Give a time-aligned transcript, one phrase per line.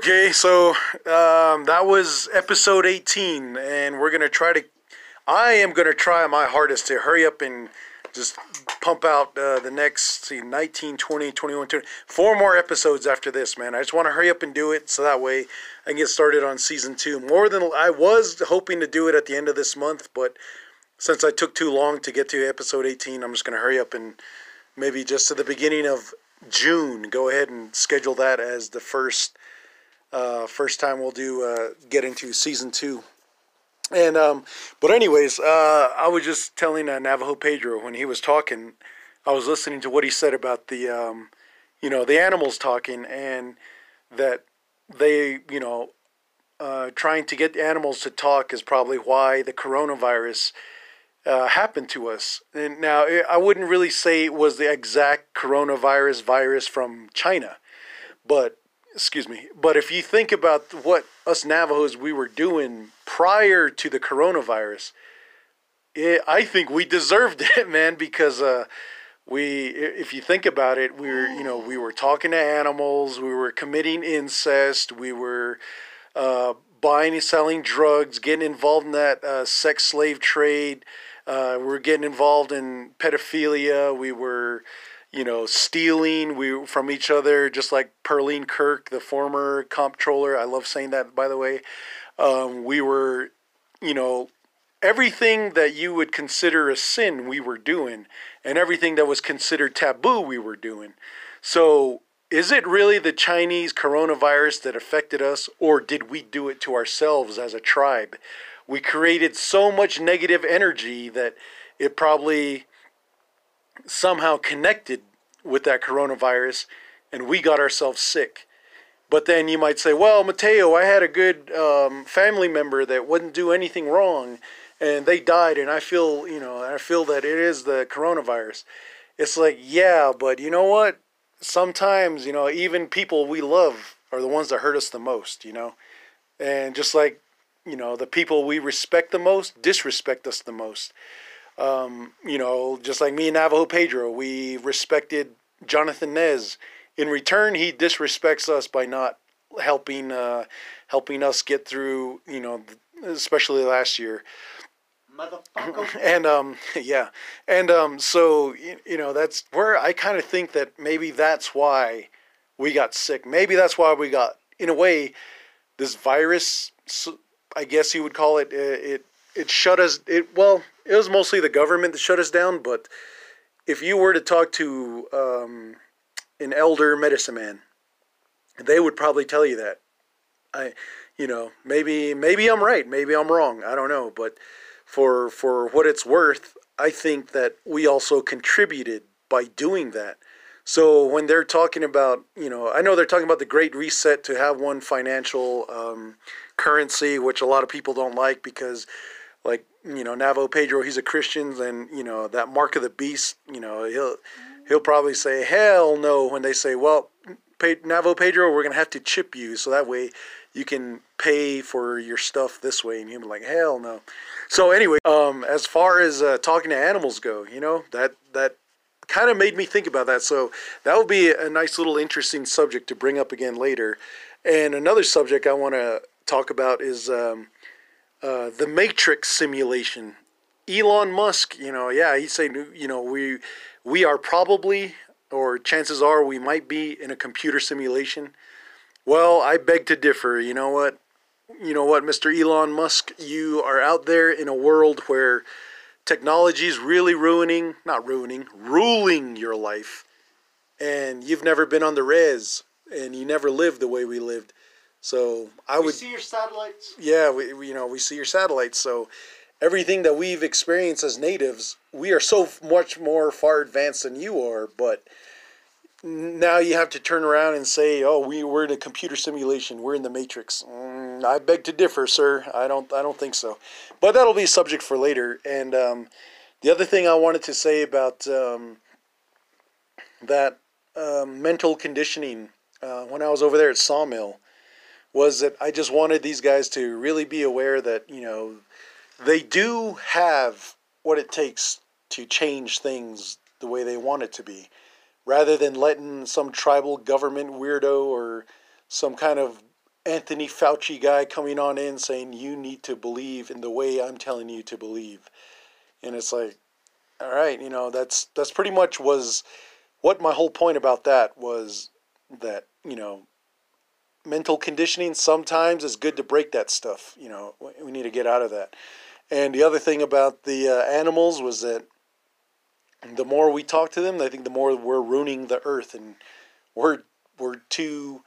[0.00, 0.70] Okay, so
[1.04, 4.64] um, that was episode 18, and we're going to try to.
[5.28, 7.68] I am going to try my hardest to hurry up and
[8.14, 8.38] just
[8.80, 13.58] pump out uh, the next see 19 20 21 20 four more episodes after this
[13.58, 15.44] man i just want to hurry up and do it so that way
[15.86, 19.14] i can get started on season two more than i was hoping to do it
[19.14, 20.36] at the end of this month but
[20.98, 23.78] since i took too long to get to episode 18 i'm just going to hurry
[23.78, 24.14] up and
[24.76, 26.12] maybe just to the beginning of
[26.48, 29.36] june go ahead and schedule that as the first
[30.12, 33.02] uh, first time we'll do uh, get into season two
[33.90, 34.44] and um,
[34.80, 38.74] but anyways, uh, I was just telling uh, Navajo Pedro when he was talking,
[39.26, 41.30] I was listening to what he said about the, um,
[41.82, 43.56] you know, the animals talking and
[44.14, 44.44] that
[44.96, 45.90] they, you know,
[46.60, 50.52] uh, trying to get animals to talk is probably why the coronavirus
[51.26, 52.42] uh, happened to us.
[52.54, 57.56] And now I wouldn't really say it was the exact coronavirus virus from China,
[58.24, 58.59] but
[58.94, 59.48] excuse me.
[59.58, 64.92] But if you think about what us Navajos we were doing prior to the coronavirus,
[65.94, 68.64] it, I think we deserved it, man, because uh,
[69.28, 73.20] we, if you think about it, we were, you know, we were talking to animals,
[73.20, 75.58] we were committing incest, we were
[76.16, 80.84] uh, buying and selling drugs, getting involved in that uh, sex slave trade.
[81.26, 83.96] Uh, we were getting involved in pedophilia.
[83.96, 84.64] We were
[85.12, 90.38] you know, stealing we from each other, just like Pearline Kirk, the former comptroller.
[90.38, 91.60] I love saying that, by the way.
[92.18, 93.32] Um, we were,
[93.80, 94.28] you know,
[94.82, 98.06] everything that you would consider a sin, we were doing,
[98.44, 100.94] and everything that was considered taboo, we were doing.
[101.42, 106.60] So, is it really the Chinese coronavirus that affected us, or did we do it
[106.60, 108.16] to ourselves as a tribe?
[108.68, 111.34] We created so much negative energy that
[111.80, 112.66] it probably
[113.86, 115.02] somehow connected
[115.44, 116.66] with that coronavirus
[117.12, 118.46] and we got ourselves sick.
[119.08, 123.08] But then you might say, well, Mateo, I had a good um, family member that
[123.08, 124.38] wouldn't do anything wrong
[124.80, 128.64] and they died and I feel, you know, I feel that it is the coronavirus.
[129.18, 130.98] It's like, yeah, but you know what?
[131.40, 135.44] Sometimes, you know, even people we love are the ones that hurt us the most,
[135.44, 135.74] you know?
[136.38, 137.20] And just like,
[137.66, 140.92] you know, the people we respect the most disrespect us the most.
[141.60, 145.32] Um, you know, just like me and Navajo Pedro, we respected
[145.66, 146.56] Jonathan Nez.
[146.96, 149.18] In return, he disrespects us by not
[149.60, 150.44] helping uh,
[150.86, 152.22] helping us get through.
[152.26, 152.62] You know,
[153.04, 154.24] especially last year.
[155.16, 155.86] Motherfucker.
[156.02, 157.10] And um, yeah,
[157.46, 162.08] and um, so you know that's where I kind of think that maybe that's why
[162.56, 163.26] we got sick.
[163.26, 165.12] Maybe that's why we got, in a way,
[165.76, 166.72] this virus.
[167.56, 168.52] I guess you would call it.
[168.52, 169.04] It
[169.34, 170.00] it shut us.
[170.06, 172.62] It well, it was mostly the government that shut us down.
[172.62, 172.88] But
[173.66, 175.76] if you were to talk to um,
[176.38, 177.60] an elder medicine man,
[178.58, 179.80] they would probably tell you that.
[180.52, 180.72] I,
[181.16, 183.62] you know, maybe maybe I'm right, maybe I'm wrong.
[183.64, 184.38] I don't know, but
[184.84, 190.18] for for what it's worth, I think that we also contributed by doing that.
[190.64, 194.22] So when they're talking about, you know, I know they're talking about the Great Reset
[194.24, 196.16] to have one financial um,
[196.56, 198.86] currency, which a lot of people don't like because
[199.44, 202.90] like you know Navo Pedro, he's a Christian, and you know that mark of the
[202.90, 203.36] beast.
[203.52, 204.16] You know he'll
[204.68, 207.10] he'll probably say hell no when they say, well,
[207.58, 210.10] Navo Pedro, we're gonna have to chip you, so that way
[210.52, 214.00] you can pay for your stuff this way, and he'll be like hell no.
[214.48, 218.56] So anyway, um, as far as uh, talking to animals go, you know that that
[219.08, 220.22] kind of made me think about that.
[220.22, 220.50] So
[220.84, 223.98] that would be a nice little interesting subject to bring up again later.
[224.44, 227.48] And another subject I want to talk about is um,
[228.22, 230.16] uh, the Matrix simulation.
[230.68, 233.38] Elon Musk, you know, yeah, he's saying, you know, we
[233.84, 234.94] we are probably,
[235.30, 238.34] or chances are, we might be in a computer simulation.
[239.06, 240.38] Well, I beg to differ.
[240.38, 241.00] You know what?
[241.60, 242.32] You know what, Mr.
[242.38, 245.42] Elon Musk, you are out there in a world where
[246.04, 250.04] technology is really ruining, not ruining, ruling your life.
[250.78, 252.62] And you've never been on the res,
[252.94, 254.52] and you never lived the way we lived.
[255.00, 256.94] So I we would see your satellites.
[256.98, 258.78] Yeah, we, we you know we see your satellites.
[258.78, 259.08] So
[259.60, 264.42] everything that we've experienced as natives, we are so much more far advanced than you
[264.42, 264.68] are.
[264.76, 265.02] But
[266.02, 269.82] now you have to turn around and say, "Oh, we we're in a computer simulation.
[269.82, 272.44] We're in the matrix." Mm, I beg to differ, sir.
[272.52, 273.58] I don't I don't think so.
[274.00, 275.40] But that'll be a subject for later.
[275.44, 276.08] And um,
[276.60, 278.78] the other thing I wanted to say about um,
[280.22, 280.58] that
[280.94, 282.50] um, mental conditioning
[282.82, 284.40] uh, when I was over there at Sawmill
[285.12, 288.54] was that I just wanted these guys to really be aware that, you know,
[289.24, 291.80] they do have what it takes
[292.10, 294.68] to change things the way they want it to be,
[295.26, 298.46] rather than letting some tribal government weirdo or
[298.88, 299.62] some kind of
[300.06, 304.16] Anthony Fauci guy coming on in saying you need to believe in the way I'm
[304.16, 305.30] telling you to believe.
[306.02, 306.56] And it's like,
[307.20, 309.44] all right, you know, that's that's pretty much was
[310.00, 311.90] what my whole point about that was
[312.40, 313.26] that, you know,
[314.30, 317.54] mental conditioning sometimes is good to break that stuff, you know.
[317.82, 318.74] We need to get out of that.
[319.30, 321.84] And the other thing about the uh, animals was that
[323.16, 326.14] the more we talk to them, I think the more we're ruining the earth and
[326.74, 327.02] we're
[327.38, 328.22] we're too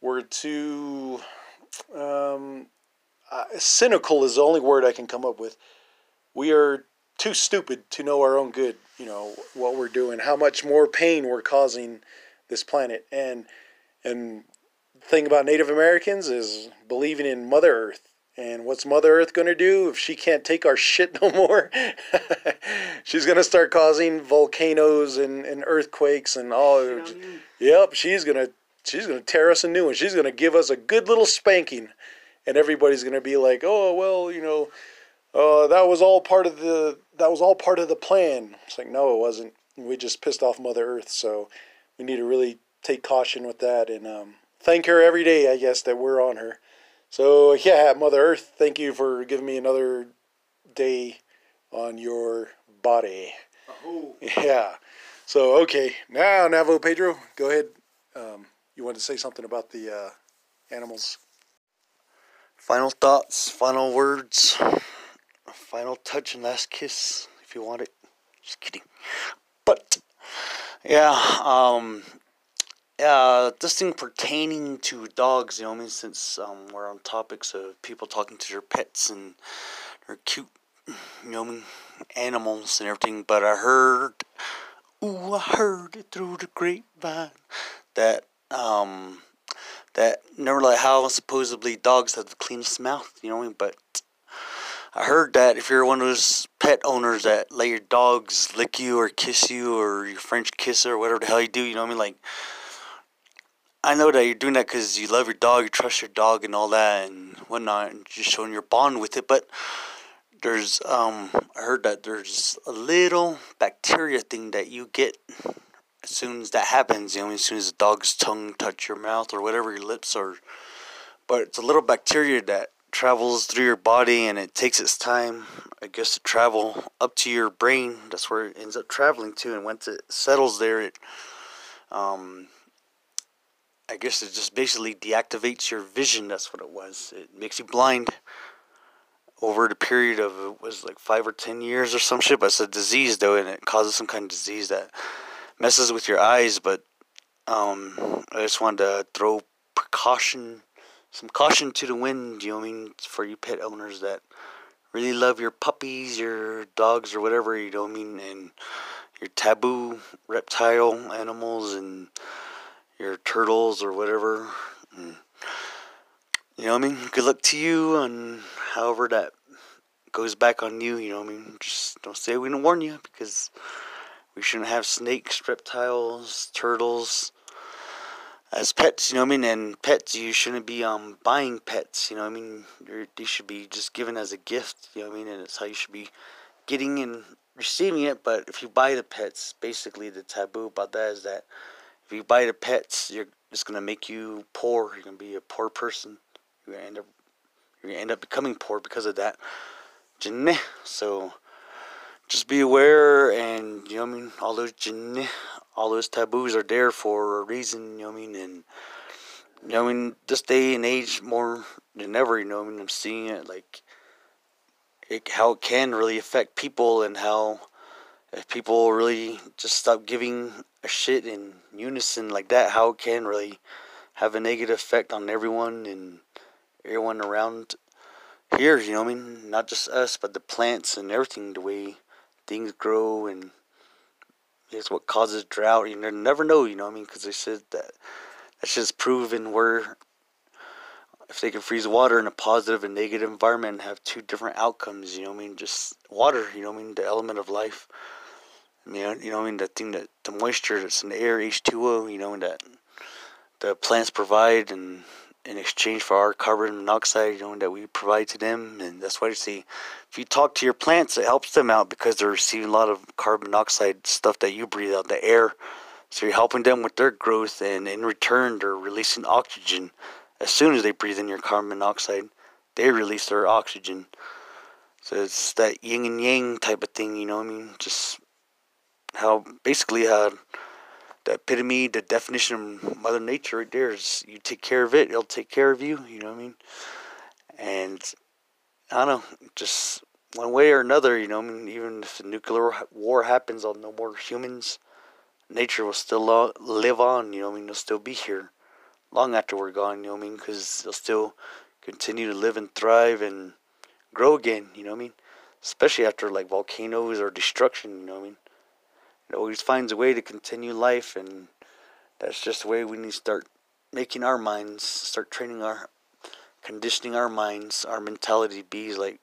[0.00, 1.20] we're too
[1.94, 2.66] um,
[3.30, 5.56] uh, cynical is the only word I can come up with.
[6.34, 6.84] We are
[7.18, 8.76] too stupid to know our own good.
[8.98, 12.00] You know what we're doing, how much more pain we're causing
[12.48, 13.46] this planet, and
[14.04, 14.44] and
[15.06, 18.08] thing about Native Americans is believing in Mother Earth.
[18.36, 21.70] And what's Mother Earth going to do if she can't take our shit no more?
[23.04, 27.02] She's going to start causing volcanoes and, and earthquakes and all.
[27.58, 28.52] Yep, she's going to
[28.84, 29.94] she's going to tear us a new one.
[29.94, 31.88] She's going to give us a good little spanking.
[32.46, 34.68] And everybody's going to be like, "Oh, well, you know,
[35.34, 38.76] uh, that was all part of the that was all part of the plan." It's
[38.76, 39.54] like, "No, it wasn't.
[39.76, 41.48] We just pissed off Mother Earth, so
[41.98, 44.34] we need to really take caution with that and um,
[44.66, 46.58] thank her every day, I guess, that we're on her.
[47.08, 50.08] So, yeah, Mother Earth, thank you for giving me another
[50.74, 51.18] day
[51.70, 52.48] on your
[52.82, 53.32] body.
[53.86, 54.16] Oh.
[54.20, 54.74] Yeah.
[55.24, 55.94] So, okay.
[56.10, 57.66] Now, Navo Pedro, go ahead.
[58.16, 60.10] Um, you wanted to say something about the uh,
[60.74, 61.18] animals?
[62.56, 64.58] Final thoughts, final words,
[65.52, 67.90] final touch and last kiss, if you want it.
[68.42, 68.82] Just kidding.
[69.64, 69.98] But,
[70.84, 72.02] yeah, um,
[73.04, 77.54] uh, this thing pertaining to dogs, you know, I mean, since um, we're on topics
[77.54, 79.34] of people talking to their pets and
[80.06, 80.48] their cute,
[80.86, 81.62] you know,
[82.14, 84.14] animals and everything, but I heard,
[85.04, 87.30] ooh, I heard it through the grapevine
[87.94, 89.22] that, um,
[89.94, 93.76] that never like how supposedly dogs have the cleanest mouth, you know, I mean, but
[94.94, 98.80] I heard that if you're one of those pet owners that let your dogs lick
[98.80, 101.74] you or kiss you or your French kiss or whatever the hell you do, you
[101.74, 102.16] know what I mean, like
[103.86, 106.44] I know that you're doing that because you love your dog, you trust your dog,
[106.44, 109.28] and all that, and whatnot, and just showing your bond with it.
[109.28, 109.46] But
[110.42, 115.16] there's, um, I heard that there's a little bacteria thing that you get
[116.02, 117.14] as soon as that happens.
[117.14, 120.16] You know, as soon as the dog's tongue touch your mouth or whatever your lips
[120.16, 120.34] are.
[121.28, 125.44] But it's a little bacteria that travels through your body, and it takes its time,
[125.80, 127.98] I guess, to travel up to your brain.
[128.10, 130.98] That's where it ends up traveling to, and once it settles there, it
[131.92, 132.48] um
[133.88, 136.28] I guess it just basically deactivates your vision.
[136.28, 137.12] That's what it was.
[137.16, 138.08] It makes you blind
[139.42, 142.40] over the period of it was like five or ten years or some shit.
[142.40, 144.90] But it's a disease though, and it causes some kind of disease that
[145.60, 146.58] messes with your eyes.
[146.58, 146.84] But
[147.46, 149.42] um, I just wanted to throw
[149.76, 150.62] precaution,
[151.12, 152.42] some caution to the wind.
[152.42, 154.20] You know what I mean for you pet owners that
[154.92, 157.56] really love your puppies, your dogs, or whatever.
[157.56, 158.50] You know what I mean, and
[159.20, 162.08] your taboo reptile animals and
[162.98, 164.48] your turtles or whatever.
[164.96, 165.16] And,
[166.56, 166.98] you know what I mean?
[167.12, 168.40] Good luck to you and
[168.74, 169.32] however that
[170.12, 171.56] goes back on you, you know what I mean?
[171.60, 173.50] Just don't say we didn't warn you because
[174.34, 177.32] we shouldn't have snakes, reptiles, turtles
[178.52, 179.44] as pets, you know what I mean?
[179.44, 182.64] And pets, you shouldn't be um buying pets, you know what I mean?
[182.86, 185.28] You're, they should be just given as a gift, you know what I mean?
[185.28, 186.08] And it's how you should be
[186.66, 187.24] getting and
[187.56, 188.22] receiving it.
[188.24, 191.44] But if you buy the pets, basically the taboo about that is that
[192.06, 194.94] if you buy the pets, you're it's gonna make you poor.
[194.94, 196.18] You're gonna be a poor person.
[196.66, 197.06] You're gonna end up
[197.82, 199.36] you're gonna end up becoming poor because of that.
[200.84, 201.34] So
[202.28, 204.72] just be aware and you know I mean, all those
[205.76, 208.64] all those taboos are there for a reason, you know I mean, and
[209.62, 212.80] you know I mean, this day and age more than ever, you know I mean,
[212.80, 213.82] I'm seeing it like
[215.08, 217.60] it, how it can really affect people and how
[218.36, 220.52] if people really just stop giving
[220.84, 223.58] a shit in unison like that, how it can really
[224.14, 226.18] have a negative effect on everyone and
[226.84, 227.74] everyone around
[228.58, 229.50] here, you know what I mean?
[229.50, 231.96] Not just us, but the plants and everything, the way
[232.46, 233.50] things grow and
[234.70, 235.88] it's what causes drought.
[235.88, 237.04] You never know, you know what I mean?
[237.04, 237.92] Because they said that
[238.60, 239.96] that's just proven where
[241.30, 244.58] if they can freeze water in a positive and negative environment and have two different
[244.58, 245.56] outcomes, you know what I mean?
[245.56, 246.94] Just water, you know what I mean?
[246.94, 247.88] The element of life.
[248.86, 251.38] You know, you know, I mean, the thing that the moisture that's in the air,
[251.38, 252.62] H2O, you know, and that
[253.60, 255.02] the plants provide and
[255.44, 258.80] in exchange for our carbon monoxide, you know, that we provide to them.
[258.80, 259.64] And that's why you see,
[260.10, 262.88] if you talk to your plants, it helps them out because they're receiving a lot
[262.88, 265.54] of carbon monoxide stuff that you breathe out the air.
[266.10, 269.90] So you're helping them with their growth, and in return, they're releasing oxygen
[270.40, 272.28] as soon as they breathe in your carbon monoxide,
[272.74, 274.06] they release their oxygen.
[275.00, 277.70] So it's that yin and yang type of thing, you know what I mean?
[277.78, 278.20] Just
[279.16, 280.32] how basically how
[281.24, 285.08] the epitome, the definition of Mother Nature right there is you take care of it,
[285.08, 286.54] it'll take care of you, you know what I mean?
[287.58, 288.14] And
[288.90, 290.04] I don't know, just
[290.34, 293.80] one way or another, you know, I mean, even if the nuclear war happens on
[293.80, 294.78] no more humans,
[295.50, 298.50] nature will still live on, you know, I mean, they'll still be here
[299.10, 301.34] long after we're gone, you know, I mean, because they'll still
[301.80, 303.54] continue to live and thrive and
[304.12, 305.12] grow again, you know, I mean,
[305.62, 308.36] especially after like volcanoes or destruction, you know, I mean,
[309.30, 311.48] it always finds a way to continue life, and
[312.18, 313.46] that's just the way we need to start
[313.92, 315.88] making our minds, start training our,
[316.62, 319.20] conditioning our minds, our mentality be like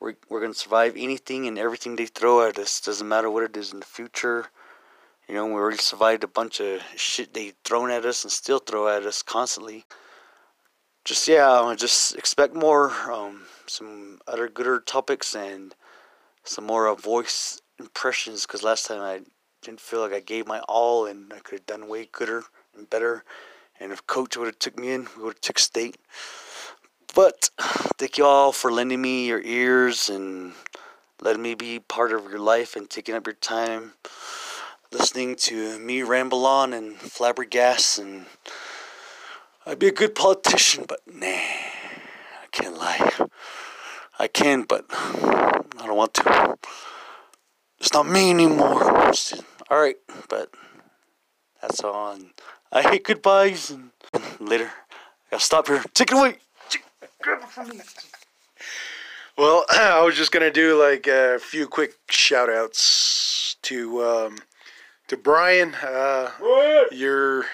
[0.00, 2.80] we're, we're going to survive anything and everything they throw at us.
[2.80, 4.46] Doesn't matter what it is in the future.
[5.28, 8.58] You know, we already survived a bunch of shit they thrown at us and still
[8.58, 9.84] throw at us constantly.
[11.04, 15.74] Just yeah, just expect more, um, some other gooder topics and
[16.44, 18.46] some more uh, voice impressions.
[18.46, 19.20] Because last time I
[19.62, 22.44] didn't feel like I gave my all and I could have done way gooder
[22.76, 23.24] and better.
[23.78, 25.96] And if Coach would have took me in, we would have took state.
[27.14, 27.50] But
[27.98, 30.52] thank you all for lending me your ears and
[31.20, 33.94] letting me be part of your life and taking up your time
[34.92, 38.26] listening to me ramble on and flabbergast and
[39.64, 43.10] I'd be a good politician, but nah, I can't lie.
[44.18, 46.58] I can, but I don't want to.
[47.80, 48.82] It's not me anymore.
[49.70, 49.96] All right,
[50.28, 50.50] but
[51.62, 52.12] that's all.
[52.12, 52.30] And
[52.70, 53.90] I hate goodbyes and
[54.38, 54.66] later.
[54.66, 55.82] I gotta stop here.
[55.94, 56.36] Take it away.
[57.22, 57.80] Grab it from me.
[59.38, 64.38] Well, I was just gonna do like a few quick shout outs to um,
[65.08, 65.74] to Brian.
[65.74, 66.30] Uh,
[66.92, 67.46] your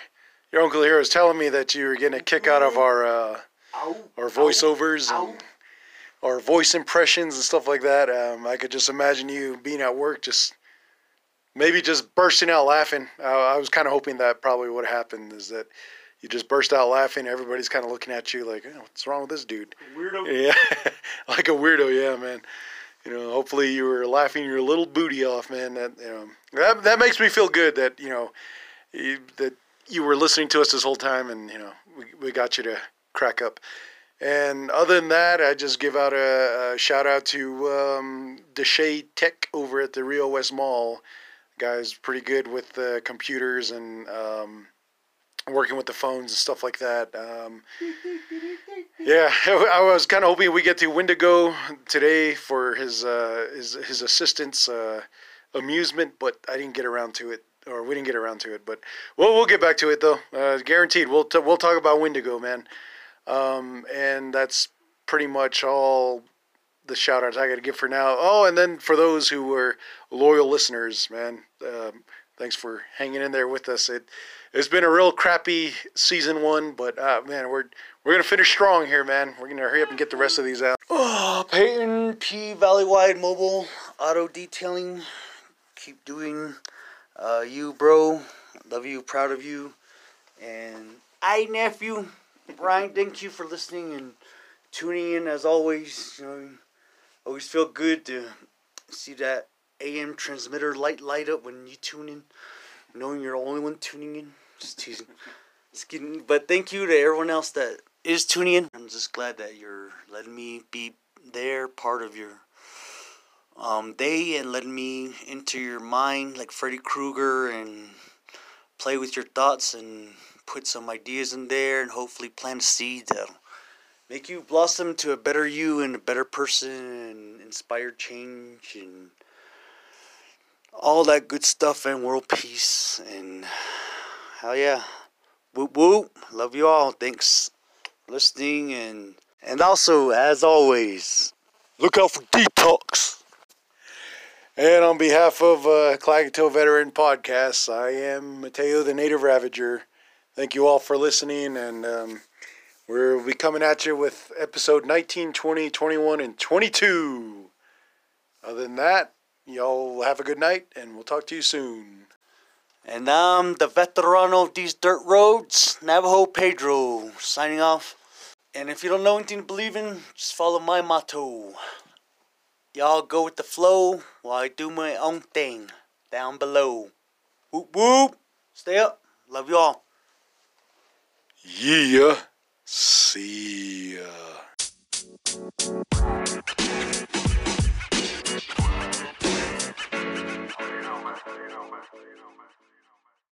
[0.53, 3.07] your uncle here was telling me that you were getting a kick out of our
[3.07, 3.41] uh,
[4.17, 5.37] our voiceovers and
[6.23, 8.09] our voice impressions and stuff like that.
[8.11, 10.55] Um, I could just imagine you being at work, just
[11.55, 13.09] maybe just bursting out laughing.
[13.19, 15.67] Uh, I was kind of hoping that probably what happened is that
[16.21, 17.27] you just burst out laughing.
[17.27, 20.27] Everybody's kind of looking at you like, oh, "What's wrong with this dude?" Weirdo.
[20.27, 20.91] Yeah,
[21.29, 21.93] like a weirdo.
[21.95, 22.43] Yeah, man.
[23.05, 25.75] You know, hopefully you were laughing your little booty off, man.
[25.75, 28.33] That you know, that that makes me feel good that you know
[28.93, 29.55] you, that
[29.89, 32.65] you were listening to us this whole time, and you know we we got you
[32.65, 32.79] to
[33.13, 33.61] crack up.
[34.21, 39.05] And other than that, I just give out a, a shout out to um, Deshay
[39.15, 41.03] Tech over at the Rio West Mall.
[41.59, 44.69] guy's pretty good with the computers and um,
[45.51, 47.15] working with the phones and stuff like that.
[47.15, 47.63] Um,
[48.99, 51.55] yeah, I was kind of hoping we get to Wendigo
[51.87, 55.03] today for his uh, his his assistant's uh,
[55.55, 58.65] amusement, but I didn't get around to it, or we didn't get around to it.
[58.65, 58.81] But
[59.19, 61.09] we'll we'll get back to it though, uh, guaranteed.
[61.09, 62.67] We'll t- we'll talk about Wendigo, man.
[63.27, 64.69] Um, and that's
[65.07, 66.23] pretty much all
[66.87, 68.17] the shout outs I got to give for now.
[68.19, 69.77] Oh, and then for those who were
[70.11, 72.05] loyal listeners, man, um,
[72.37, 73.89] thanks for hanging in there with us.
[73.89, 74.09] It
[74.53, 77.65] it's been a real crappy season one, but uh, man, we're
[78.05, 79.35] we're gonna finish strong here, man.
[79.41, 80.79] We're gonna hurry up and get the rest of these out.
[80.89, 83.67] Oh, Peyton P Valley Wide Mobile
[83.99, 85.03] Auto Detailing.
[85.75, 86.55] Keep doing
[87.17, 88.23] uh, you, bro.
[88.71, 89.73] Love you, proud of you.
[90.43, 90.87] And
[91.23, 92.09] I, nephew,
[92.55, 94.13] Brian, thank you for listening and
[94.71, 96.17] tuning in as always.
[96.19, 96.49] You know,
[97.25, 98.27] always feel good to
[98.91, 99.49] see that
[99.81, 102.23] AM transmitter light light up when you tune in,
[102.95, 104.33] knowing you're the only one tuning in.
[104.61, 105.07] Just teasing.
[105.73, 106.23] Just kidding.
[106.27, 108.71] But thank you to everyone else that is tuning in.
[108.75, 110.95] I'm just glad that you're letting me be
[111.33, 112.41] there, part of your
[113.57, 117.91] um, day, and letting me into your mind like Freddy Krueger and
[118.79, 120.11] play with your thoughts and
[120.47, 123.35] put some ideas in there and hopefully plant a seed that'll
[124.09, 129.11] make you blossom to a better you and a better person and inspire change and
[130.73, 133.45] all that good stuff and world peace and
[134.41, 134.83] hell yeah.
[135.55, 136.19] Whoop whoop.
[136.33, 136.93] Love you all.
[136.93, 137.51] Thanks
[138.05, 141.33] for listening and and also as always,
[141.79, 143.23] look out for detox.
[144.59, 149.83] And on behalf of uh, Klagetoh Veteran Podcasts, I am Mateo the Native Ravager.
[150.37, 152.21] Thank you all for listening, and um,
[152.87, 157.47] we'll be coming at you with episode 19, 20, 21, and 22.
[158.45, 159.15] Other than that,
[159.47, 162.09] y'all have a good night, and we'll talk to you soon.
[162.85, 167.97] And I'm the veteran of these dirt roads, Navajo Pedro, signing off.
[168.55, 171.55] And if you don't know anything to believe in, just follow my motto.
[172.75, 175.71] Y'all go with the flow while I do my own thing
[176.13, 176.91] down below.
[177.51, 178.19] Whoop whoop.
[178.53, 179.01] Stay up.
[179.31, 179.86] Love y'all.
[181.47, 182.17] Yeah.
[182.65, 184.07] See ya.